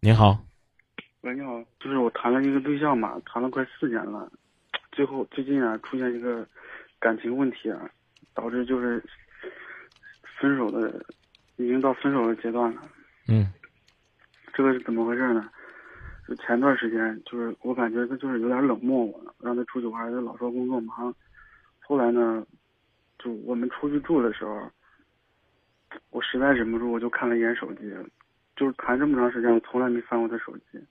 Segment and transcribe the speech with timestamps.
[0.00, 0.38] 您好，
[1.22, 4.30] 喂，你好，就是我谈了一个对象嘛，谈了快四年了，
[4.92, 6.46] 最后最近啊出现一个
[7.00, 7.90] 感情问题啊，
[8.32, 9.02] 导致就是
[10.40, 11.04] 分手的，
[11.56, 12.82] 已经到分手的阶段了。
[13.26, 13.52] 嗯
[14.54, 15.50] 这个是怎么回事呢？
[16.28, 21.12] 就前段时间，就是我感觉他就是有点冷漠我了，让他出去玩，他老说工作忙。
[21.80, 22.46] 后来呢，
[23.18, 24.70] 就我们出去住的时候，
[26.10, 27.92] 我实在忍不住，我就看了一眼手机，
[28.58, 30.84] 就是谈这么长时间，我从来没翻过他手机。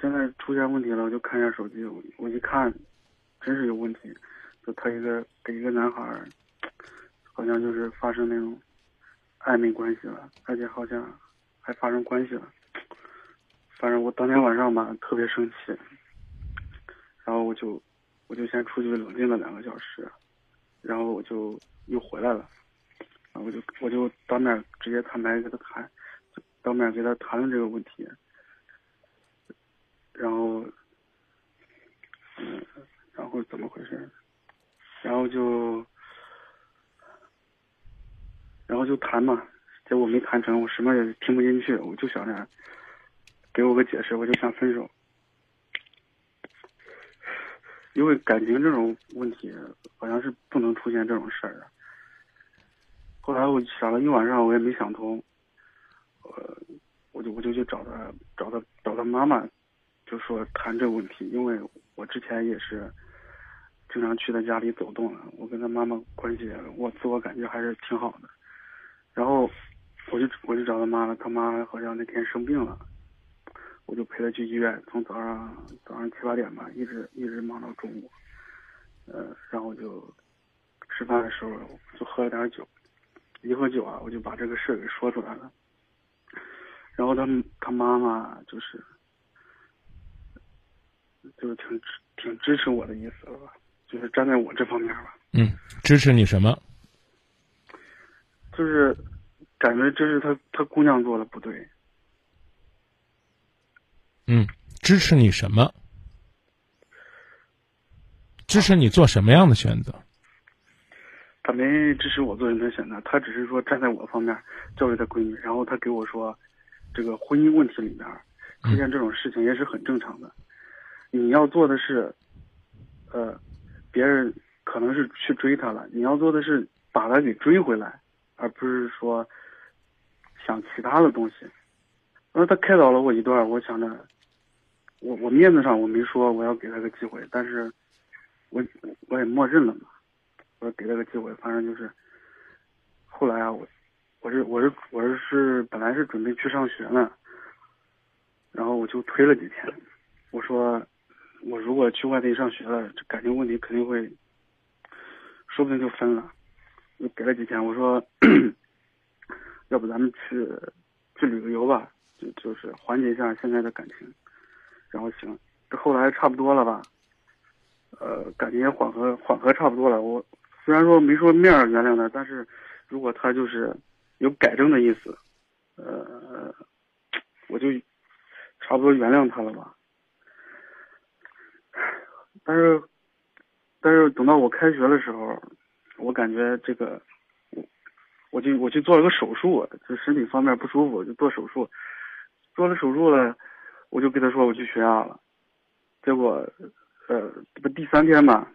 [0.00, 2.72] 现在出现问题了，我就看一下手机，我我一看，
[3.42, 4.12] 真是有问题，
[4.66, 6.18] 就他一个给一个男孩，
[7.22, 8.58] 好像就是发生那种
[9.40, 11.06] 暧昧关系了，而且好像
[11.60, 12.48] 还发生关系了。
[13.78, 15.76] 反正我当天晚上吧特别生气，
[17.26, 17.80] 然后我就
[18.28, 20.10] 我就先出去冷静了两个小时，
[20.80, 22.48] 然后我就又回来了，
[23.34, 25.90] 然后我就我就当面直接坦白跟他谈，
[26.62, 28.08] 当面给他谈论这个问题，
[30.12, 30.64] 然后
[32.38, 32.64] 嗯，
[33.12, 34.08] 然后怎么回事？
[35.02, 35.84] 然后就
[38.66, 39.46] 然后就谈嘛，
[39.88, 42.48] 结果没谈成，我什么也听不进去，我就想着。
[43.54, 44.90] 给我个解释，我就想分手，
[47.92, 49.52] 因为感情这种问题
[49.98, 51.66] 好像是不能出现这种事儿的。
[53.20, 55.22] 后来我想了一晚上，我也没想通，
[57.22, 59.46] 我就我就去找他，找他找他妈妈，
[60.06, 61.56] 就说谈这个问题，因为
[61.94, 62.90] 我之前也是
[63.92, 68.28] 经常去他家里走动了，我跟他妈妈关系，我自我感觉还是挺好的。
[69.14, 69.48] 然后
[70.10, 72.76] 我就我就找他妈了，他妈好像那天生病了。
[73.86, 78.10] 我就陪他去医院，从早上早上七八点吧，一直一直忙到中午，
[79.06, 80.02] 呃，然后就
[80.88, 81.50] 吃饭的时候
[81.98, 82.66] 就喝了点酒，
[83.42, 85.50] 一喝酒啊，我就把这个事给说出来了。
[86.96, 87.26] 然后他
[87.60, 88.84] 他妈妈就是
[91.38, 91.80] 就是挺
[92.16, 93.52] 挺支持我的意思了吧，
[93.88, 95.16] 就是站在我这方面吧。
[95.32, 95.48] 嗯，
[95.82, 96.56] 支持你什么？
[98.56, 98.94] 就是
[99.58, 101.68] 感觉这是他他姑娘做的不对。
[104.26, 104.46] 嗯，
[104.82, 105.72] 支持你什么？
[108.46, 109.94] 支持你做什么样的选择？
[111.42, 111.64] 他没
[111.94, 114.36] 支持我做任何选择，他只是说站在我方面
[114.76, 116.38] 教育他闺女，然后他给我说，
[116.94, 118.06] 这个婚姻问题里面
[118.62, 120.30] 出现这种事情也是很正常的。
[121.10, 122.14] 你要做的是，
[123.12, 123.38] 呃，
[123.90, 124.32] 别人
[124.64, 128.00] 可能是去追他了，你要做的是把他给追回来，
[128.36, 129.28] 而不是说
[130.46, 131.36] 想其他的东西。
[132.32, 134.06] 然后他开导了我一段，我想着，
[135.00, 137.70] 我我面子上我没说我要给他个机会，但是
[138.48, 138.64] 我
[139.08, 139.88] 我也默认了嘛，
[140.60, 141.90] 我给他个机会，反正就是，
[143.04, 143.68] 后来啊，我
[144.22, 147.10] 我是我是我是是本来是准备去上学呢，
[148.52, 149.74] 然后我就推了几天，
[150.30, 150.80] 我说
[151.42, 154.08] 我如果去外地上学了，这感情问题肯定会，
[155.48, 156.30] 说不定就分了，
[157.00, 158.00] 就给了几天，我说，
[159.70, 160.48] 要不咱们去
[161.18, 161.90] 去旅个游吧。
[162.16, 164.14] 就就是缓解一下现在的感情，
[164.92, 165.36] 然后行，
[165.68, 166.80] 这后来差不多了吧？
[167.98, 170.00] 呃，感觉缓和缓和差不多了。
[170.00, 170.24] 我
[170.64, 172.46] 虽然说没说面原谅他，但是
[172.86, 173.74] 如果他就是
[174.22, 175.18] 有改正的意思，
[175.74, 176.54] 呃，
[177.48, 177.66] 我就
[178.60, 179.74] 差不多原谅他了吧。
[182.44, 182.80] 但是
[183.80, 185.42] 但是等到我开学的时候，
[185.98, 187.02] 我感觉这个
[187.50, 187.64] 我
[188.30, 191.68] 我就我去做了个手术，就身体方面不舒服，就做手术。
[192.54, 193.36] 做了手术了，
[193.90, 195.18] 我就跟他说我去学校了，
[196.04, 196.48] 结果，
[197.08, 197.28] 呃，
[197.60, 198.46] 不第三天吧，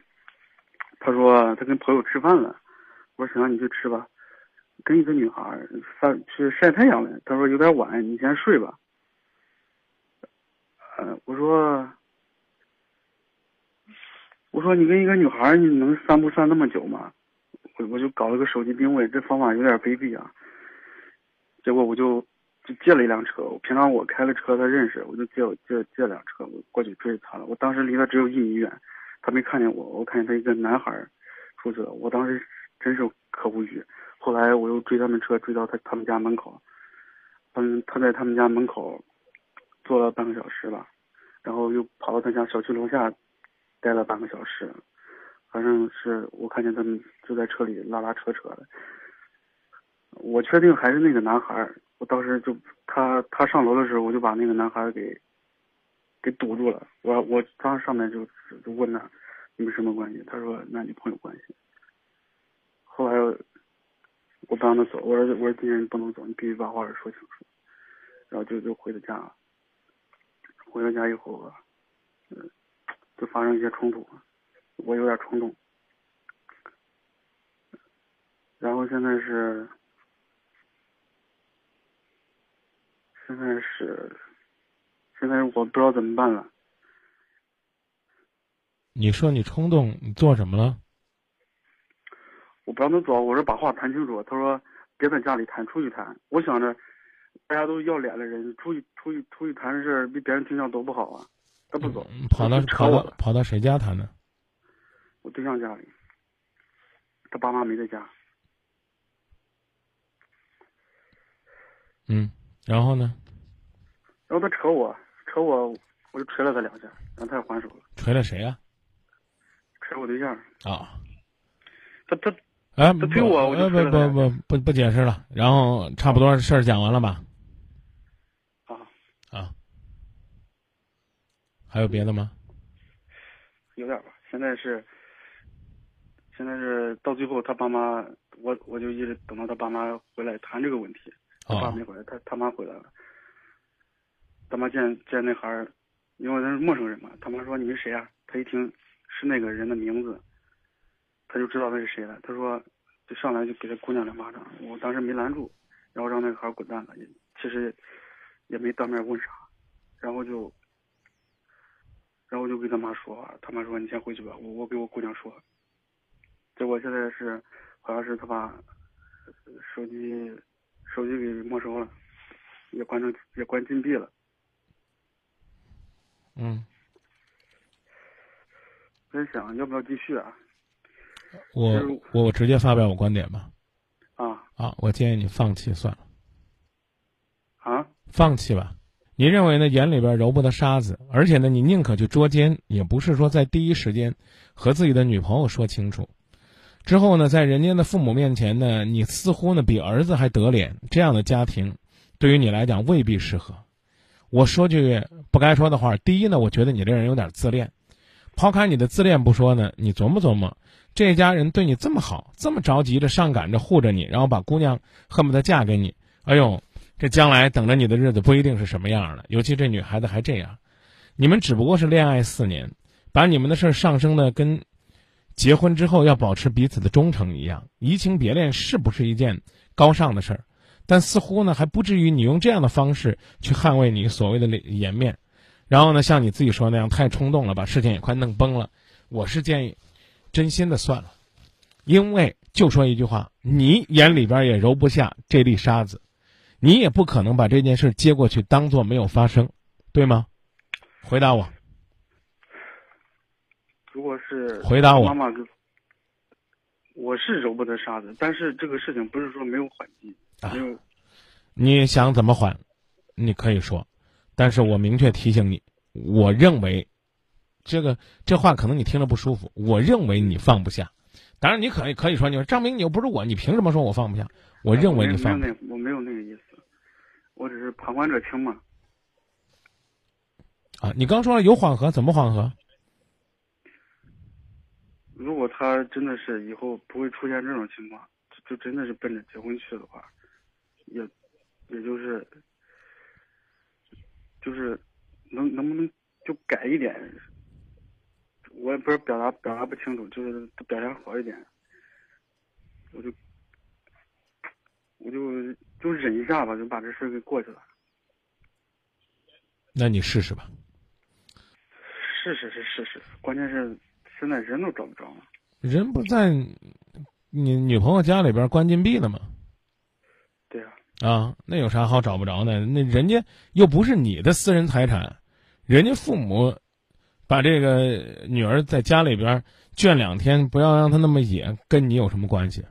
[1.01, 2.55] 他说他跟朋友吃饭了，
[3.17, 4.07] 我说行，你去吃吧，
[4.87, 5.59] 跟一个女孩
[5.99, 8.73] 晒去晒太阳了，他说有点晚，你先睡吧。
[10.95, 11.91] 呃，我说，
[14.51, 17.11] 我说你跟一个女孩你能散步散那么久吗？
[17.77, 20.31] 我我就搞了个手机定位，这方法有点卑鄙啊。
[21.65, 22.25] 结果我就。
[22.67, 27.45] 就借了一辆车，我平常我开了车，他认识，我就借我借借辆车，我过去追他了。
[27.45, 28.69] 我当时离他只有一米远，
[29.21, 30.91] 他没看见我，我看见他一个男孩
[31.55, 32.45] 出去了，我当时
[32.77, 33.81] 真是可无语。
[34.27, 36.61] 后来我又追他们车，追到他他们家门口，
[37.53, 39.01] 嗯，他在他们家门口
[39.85, 40.85] 坐了半个小时吧，
[41.41, 43.09] 然后又跑到他家小区楼下
[43.79, 44.69] 待了半个小时，
[45.49, 48.67] 反正是我看见他们就在车里拉拉扯扯的。
[50.11, 51.65] 我确定还是那个男孩，
[51.97, 52.53] 我当时就
[52.85, 55.17] 他他上楼的时候，我就把那个男孩给
[56.21, 56.85] 给堵住了。
[57.01, 58.25] 我我当时上面就
[58.61, 59.09] 就问他
[59.55, 60.21] 你们什么关系？
[60.27, 61.55] 他说男女朋友关系。
[62.83, 63.37] 后来
[64.41, 67.45] 我不让他走，我说我说今天你不能走，你必须把话说清楚。
[68.29, 69.33] 然后就就回了家。
[70.69, 71.55] 回到家以后啊，
[72.29, 72.51] 嗯，
[73.17, 74.05] 就发生一些冲突，
[74.75, 75.55] 我有点冲动，
[78.59, 79.67] 然后现在是，
[83.25, 84.15] 现在是，
[85.19, 86.45] 现在我不知道怎么办了。
[88.91, 90.77] 你说你冲动，你做什么了？
[92.67, 94.21] 我不让他走，我说把话谈清楚。
[94.23, 94.61] 他说
[94.97, 96.13] 别在家里谈，出去谈。
[96.27, 96.75] 我想着。
[97.45, 101.23] 大家都要脸的人，出去出去出去谈事儿，被别人听到多不好啊！
[101.69, 104.09] 他不走，跑到跑到跑到谁家谈呢？
[105.21, 105.87] 我对象家里，
[107.29, 108.09] 他爸妈没在家。
[112.09, 112.29] 嗯，
[112.65, 113.13] 然后呢？
[114.27, 114.93] 然后他扯我，
[115.27, 115.69] 扯我，
[116.11, 117.81] 我就捶了他两下，然后他也还手了。
[117.95, 118.57] 捶了谁呀？
[119.79, 120.35] 捶我对象。
[120.63, 120.99] 啊。
[122.07, 122.35] 他他
[122.77, 125.25] 哎，他推我，我就不不不不不解释了。
[125.33, 127.19] 然后差不多事儿讲完了吧？
[129.31, 129.49] 啊，
[131.67, 132.31] 还有别的吗？
[133.75, 134.05] 有点吧。
[134.29, 134.85] 现在是，
[136.37, 138.05] 现在是到最后，他爸妈，
[138.37, 141.11] 我我就一直等到他爸妈回来谈这个问题。
[141.47, 142.83] 他爸没回来，他他妈回来了。
[144.51, 144.79] 他妈见
[145.09, 145.67] 见那孩儿，
[146.17, 147.09] 因为他是陌生人嘛。
[147.21, 148.71] 他妈说：“你是谁啊？”他一听
[149.09, 150.21] 是那个人的名字，
[151.27, 152.19] 他就知道那是谁了。
[152.23, 152.61] 他说
[153.07, 155.51] ：“就上来就给他姑娘两巴掌。”我当时没拦住，
[155.93, 156.93] 然后让那个孩儿滚蛋了。
[157.41, 157.75] 其实。
[158.49, 159.27] 也没当面问啥，
[159.99, 160.49] 然后就，
[162.29, 165.43] 然后就跟他妈说，他妈说你先回去吧，我我给我姑娘说。
[166.55, 167.43] 结果现在是，
[167.81, 168.57] 好像是他把
[169.75, 170.33] 手机
[170.95, 171.91] 手机给没收了，
[172.71, 174.09] 也关成也关禁闭了。
[176.37, 176.65] 嗯。
[179.11, 180.33] 在想要不要继续啊？
[181.53, 181.81] 我
[182.13, 183.49] 我我直接发表我观点吧。
[184.15, 184.25] 啊。
[184.55, 185.99] 啊，我建议你放弃算了。
[187.57, 187.87] 啊。
[188.11, 188.75] 放弃吧，
[189.15, 189.67] 你认为呢？
[189.67, 194.15] 眼里边揉不得沙子，而且呢，你宁可去捉奸，也不是说在第一时间
[194.53, 196.07] 和自己的女朋友说清楚。
[196.85, 201.75] 之后呢，在人家的父母面前呢，你似乎呢比儿子还得脸，这样的家庭，
[202.17, 203.55] 对于你来讲未必适合。
[204.29, 207.71] 我说句不该说的话，第一呢，我觉得你这人有点自恋。
[208.35, 210.57] 抛开你的自恋不说呢，你琢磨琢磨，
[210.97, 216.59] 这家人对你这么好，这么着急着上赶着护着你，然后把姑娘恨不得嫁给你，哎呦。
[216.99, 220.57] 这将来等着你的日子不一定是什么样的，尤其这女孩子还这样，
[221.15, 222.71] 你们只不过是恋爱四年，
[223.11, 224.63] 把你们的事儿上升的跟
[225.35, 229.41] 结婚之后要保持彼此的忠诚一样，移情别恋是不是一件
[229.75, 230.43] 高尚的事儿？
[230.87, 235.19] 但似乎呢还不至于你用这样的方式去捍卫你所谓的脸颜面，
[235.67, 238.71] 然后呢像你自己说那样太冲动了，把事情也快弄崩了。
[239.09, 239.77] 我是建议，
[240.31, 241.11] 真心的算了，
[241.85, 246.01] 因为就说一句话，你眼里边也揉不下这粒沙子。
[246.59, 249.49] 你也不可能把这件事接过去当做没有发生，
[249.91, 250.25] 对吗？
[251.03, 251.47] 回答我。
[253.91, 255.25] 如果是回答我，妈妈，
[256.95, 260.15] 我是揉不得沙子，但是这个事情不是说没有缓急，
[260.51, 260.79] 没有。
[261.53, 262.59] 你想怎么缓，
[263.15, 263.87] 你可以说，
[264.35, 265.61] 但是我明确提醒你，
[265.93, 266.87] 我认为，
[267.67, 270.89] 这个这话可能你听着不舒服，我认为你放不下。
[271.39, 274.25] 当然，你可以可以说，你说张明，你又不是我，你凭什么说我放不下？
[274.63, 275.39] 我认为你放。
[275.39, 276.41] 那我没有那个意思。
[277.35, 278.57] 我只是旁观者清嘛。
[280.79, 282.51] 啊，你刚说了有缓和，怎么缓和？
[285.13, 288.01] 如果他真的是以后不会出现这种情况，
[288.47, 290.03] 就真的是奔着结婚去的话，
[290.85, 291.01] 也，
[291.69, 292.25] 也就是，
[294.41, 294.79] 就是
[295.31, 295.87] 能能不能
[296.25, 296.95] 就改一点？
[298.57, 301.35] 我也不是表达表达不清楚，就是表现好一点，
[302.93, 303.11] 我就。
[304.99, 305.19] 我就
[305.79, 307.61] 就忍一下吧，就把这事给过去了。
[309.71, 310.49] 那你试试吧。
[312.23, 313.77] 试试是试试，关键是
[314.19, 315.17] 现在人都找不着了。
[315.61, 316.31] 人不在
[317.29, 319.19] 你女朋友家里边关禁闭了吗？
[320.49, 320.73] 对啊。
[321.01, 322.65] 啊，那有啥好找不着的？
[322.65, 323.23] 那人家
[323.53, 325.15] 又不是你的私人财产，
[325.67, 326.59] 人家父母
[327.27, 329.43] 把这个女儿在家里边
[329.75, 332.63] 圈两天，不要让她那么野，跟你有什么关系？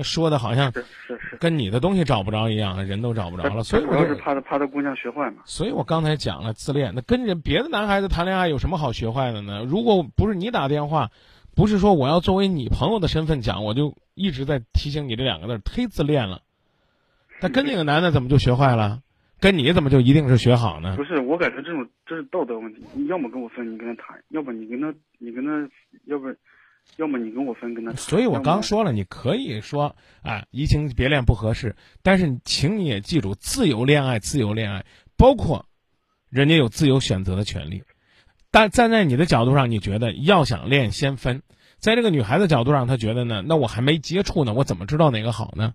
[0.00, 5.42] 说的好像是是是跟你的东西找不着一样，人都找不着了，所以主要是怕他怕他姑娘学坏嘛。
[5.44, 9.64] 所以我刚才讲了自恋，那跟人别的男孩子谈恋爱有什么好学坏的呢？
[9.66, 11.10] 如果不是你打电话，
[11.56, 16.42] 不是说我要作为你朋友的身份讲，我就一直在提醒你这两个字，忒自恋了。
[17.40, 19.00] 他跟那个男的怎么就学坏了？
[19.40, 20.96] 跟你怎么就一定是学好呢？
[20.96, 22.82] 不是，我感觉这种这是道德问题。
[22.94, 25.68] 你要么跟我分，你跟他谈；要不你跟他，你跟他，
[26.06, 26.34] 要不。
[26.96, 27.92] 要么你跟我分，跟他。
[27.92, 35.66] 所以我刚说了，你可以说啊，移情别恋不合适，但是请你也记住，自由恋爱，自由恋爱，包括
[36.30, 37.82] 人家有自由选择的权利。
[38.50, 41.40] 但站在你的角度上，你觉得要想恋先分；
[41.78, 45.74] 在这个女孩子角度上，她觉得呢，那我还没接触呢，我怎么知道哪个好呢？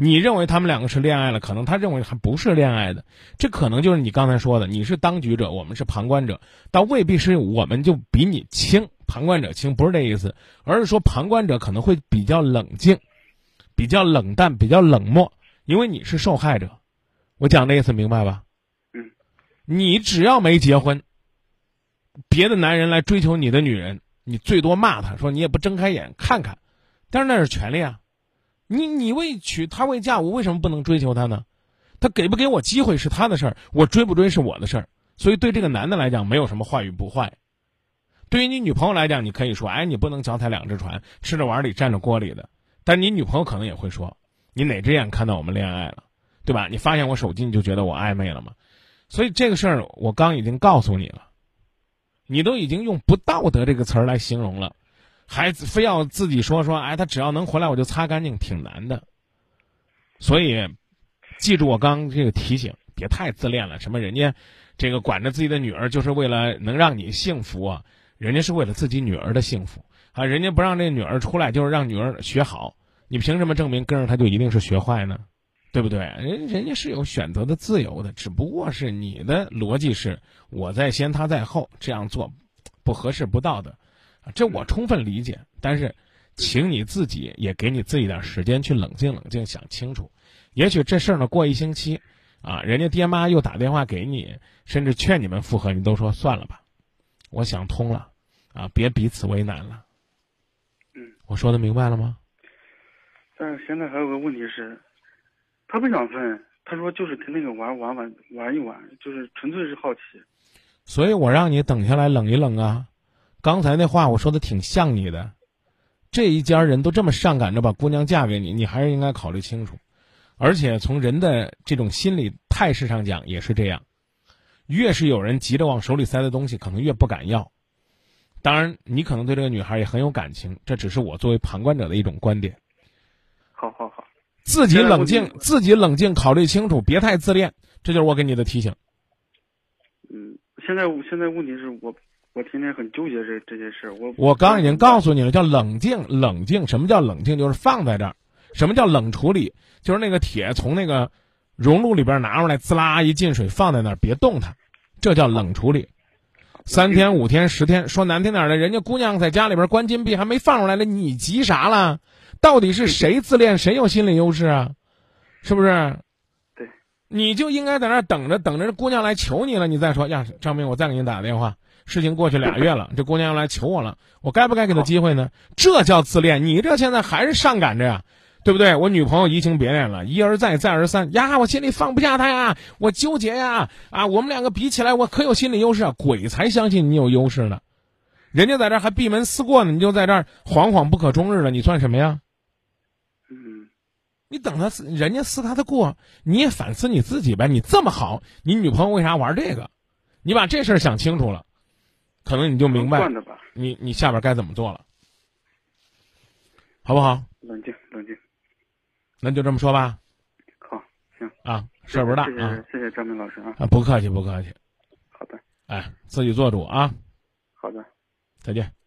[0.00, 3.04] 你认为他们两个是恋爱了，可能他认为还不是恋爱的，
[3.36, 6.40] 这可能就是你刚才说的，你是当局者，我们是旁观者，
[6.70, 12.96] 但未必是我们就比你轻，旁观者轻，不是这意思，而是说旁观者可能会比较冷静，
[13.74, 15.32] 比较冷淡，比较冷漠，
[15.64, 16.70] 因为你是受害者，
[17.38, 18.44] 我讲的意思明白吧？
[18.92, 19.10] 嗯，
[19.64, 21.02] 你只要没结婚，
[22.28, 26.56] 别的男人来追求你的女人，你最多骂他说你也不睁开眼看看，
[27.10, 27.98] 但是那是权利啊。
[28.68, 31.44] 你你未娶她未嫁，我为什么不能追求她呢？
[32.00, 34.88] 他给不给我机会是他的事儿，我追不追是我的事儿。
[35.16, 37.32] 所以对这个男的来讲，没有什么坏与不坏。
[38.28, 42.48] 对于你女朋友来讲，你可以说，哎，你不能脚踩两只船，吃着碗里蘸着锅里的。
[42.84, 44.16] 但你女朋友可能也会说，
[44.52, 46.04] 你哪只眼看到我们恋爱了，
[46.44, 46.68] 对吧？
[46.68, 48.52] 你发现我手机，你就觉得我暧昧了吗？
[49.08, 51.30] 所以这个事儿，我刚已经告诉你了，
[52.28, 54.76] 你都已经用不道德这个词儿来形容了。
[55.28, 59.04] 还非要自己说说，哎，他只要能回来，我就擦干净，挺难的。
[60.18, 60.66] 所以，
[61.38, 63.78] 记住我刚这个提醒，别太自恋了。
[63.78, 64.34] 什么人家
[64.78, 67.84] 这个管着自己的女儿，就是为了能让你幸福啊？
[68.16, 70.24] 人家是为了自己女儿的幸福啊！
[70.24, 72.74] 人家不让这女儿出来，就是让女儿学好。
[73.06, 75.20] 你凭什么证明跟着他就一定是学坏呢？
[75.70, 75.98] 对不对？
[75.98, 80.20] 人人家是有选择的自由的，只不过是你的逻辑是
[80.50, 82.32] 我在先，他在后，这样做
[82.82, 83.76] 不合适、不道德。
[84.34, 85.94] 这我充分理解，但是，
[86.34, 90.10] 请你自己也给你自己点时间去冷静冷静，想清楚。
[90.54, 92.00] 也许这事儿呢，过一星期，
[92.42, 96.62] 啊，人家爹妈又打电话给你，甚至劝你们复合，你都说算了吧，
[97.30, 98.10] 我想通了，
[98.52, 99.84] 啊，别彼此为难了。
[100.94, 102.16] 嗯，我说的明白了吗？
[103.36, 104.80] 但是现在还有个问题是，
[105.68, 110.00] 他不想分，他说就是跟那个玩玩玩玩一玩，就是纯粹是好奇。
[110.84, 112.87] 所以我让你等下来冷一冷啊。
[113.40, 115.32] 刚才那话我说的挺像你的，
[116.10, 119.76] 这一家人都这么上赶着把姑娘嫁给你，你还是应该考虑清楚。
[120.36, 123.82] 而且从人的这种心理态势上讲也是这样，
[124.66, 127.52] 越是有人急着往手里塞的东西，可能越不敢要。
[128.42, 132.56] 当然，你可能对这个女孩也很有感情，这只是我作为旁观者的一种观点。
[133.52, 134.04] 好好好，
[134.44, 137.52] 自己冷静，自己冷静，考虑清楚，别太自恋，
[137.82, 138.74] 这就是我给你的提醒。
[140.08, 141.94] 嗯，现在现在问题是我。
[142.38, 146.68] 我天天很纠结这这些事我我刚已经告诉你了，叫冷静，冷静。
[146.68, 147.36] 什么叫冷静？
[147.36, 148.14] 就是放在这儿。
[148.54, 149.54] 什么叫冷处理？
[149.82, 151.10] 就是那个铁从那个
[151.56, 154.54] 熔炉里边拿出来，滋啦一进水，放在那儿，别动它，
[155.00, 155.88] 这叫冷处理。
[156.64, 161.98] 三天、五天、十天，说难听点的，人家姑娘在家里边关禁闭，还没放出来呢，你急啥了？
[162.40, 164.70] 到底是谁自恋，谁有心理优势啊？
[165.42, 165.96] 是不是？
[166.54, 166.68] 对，
[167.08, 171.56] 你就应该在那儿等着，等着姑娘来求你了，你再说呀，张明，我再给你打个电话。
[171.88, 175.30] 事情过去俩月了，这姑娘要来求我了，我该不该给她机会呢？
[175.56, 178.02] 这叫自恋，你这现在还是上赶着呀，
[178.44, 178.76] 对不对？
[178.76, 187.60] 我女朋友移情别恋了，一而再，再而三呀，我心里放不下她呀，我纠结呀，啊，我们两个比起来，我可有心理优势啊，鬼才相信你有优势呢，
[188.32, 192.20] 人家在这还闭门思过呢，你就在这儿惶惶不可终日了，你算什么呀？
[193.30, 193.68] 嗯，
[194.28, 199.70] 你等他人家思他的过，你也反思你自己呗，你这么好，你女朋友为啥玩这个？
[200.22, 201.46] 你把这事儿想清楚了。
[202.28, 203.08] 可能你就明白，
[203.54, 204.84] 你你下边该怎么做了，
[206.82, 207.22] 好不好？
[207.40, 208.14] 冷静，冷静。
[209.22, 209.98] 那就这么说吧。
[210.58, 210.78] 好，
[211.18, 212.62] 行啊，事儿不大啊。
[212.70, 213.56] 谢谢张明老师啊。
[213.58, 214.52] 啊，不客气，不客气。
[215.08, 215.40] 好的。
[215.68, 216.92] 哎，自己做主啊。
[217.54, 217.82] 好的。
[218.40, 218.77] 再见。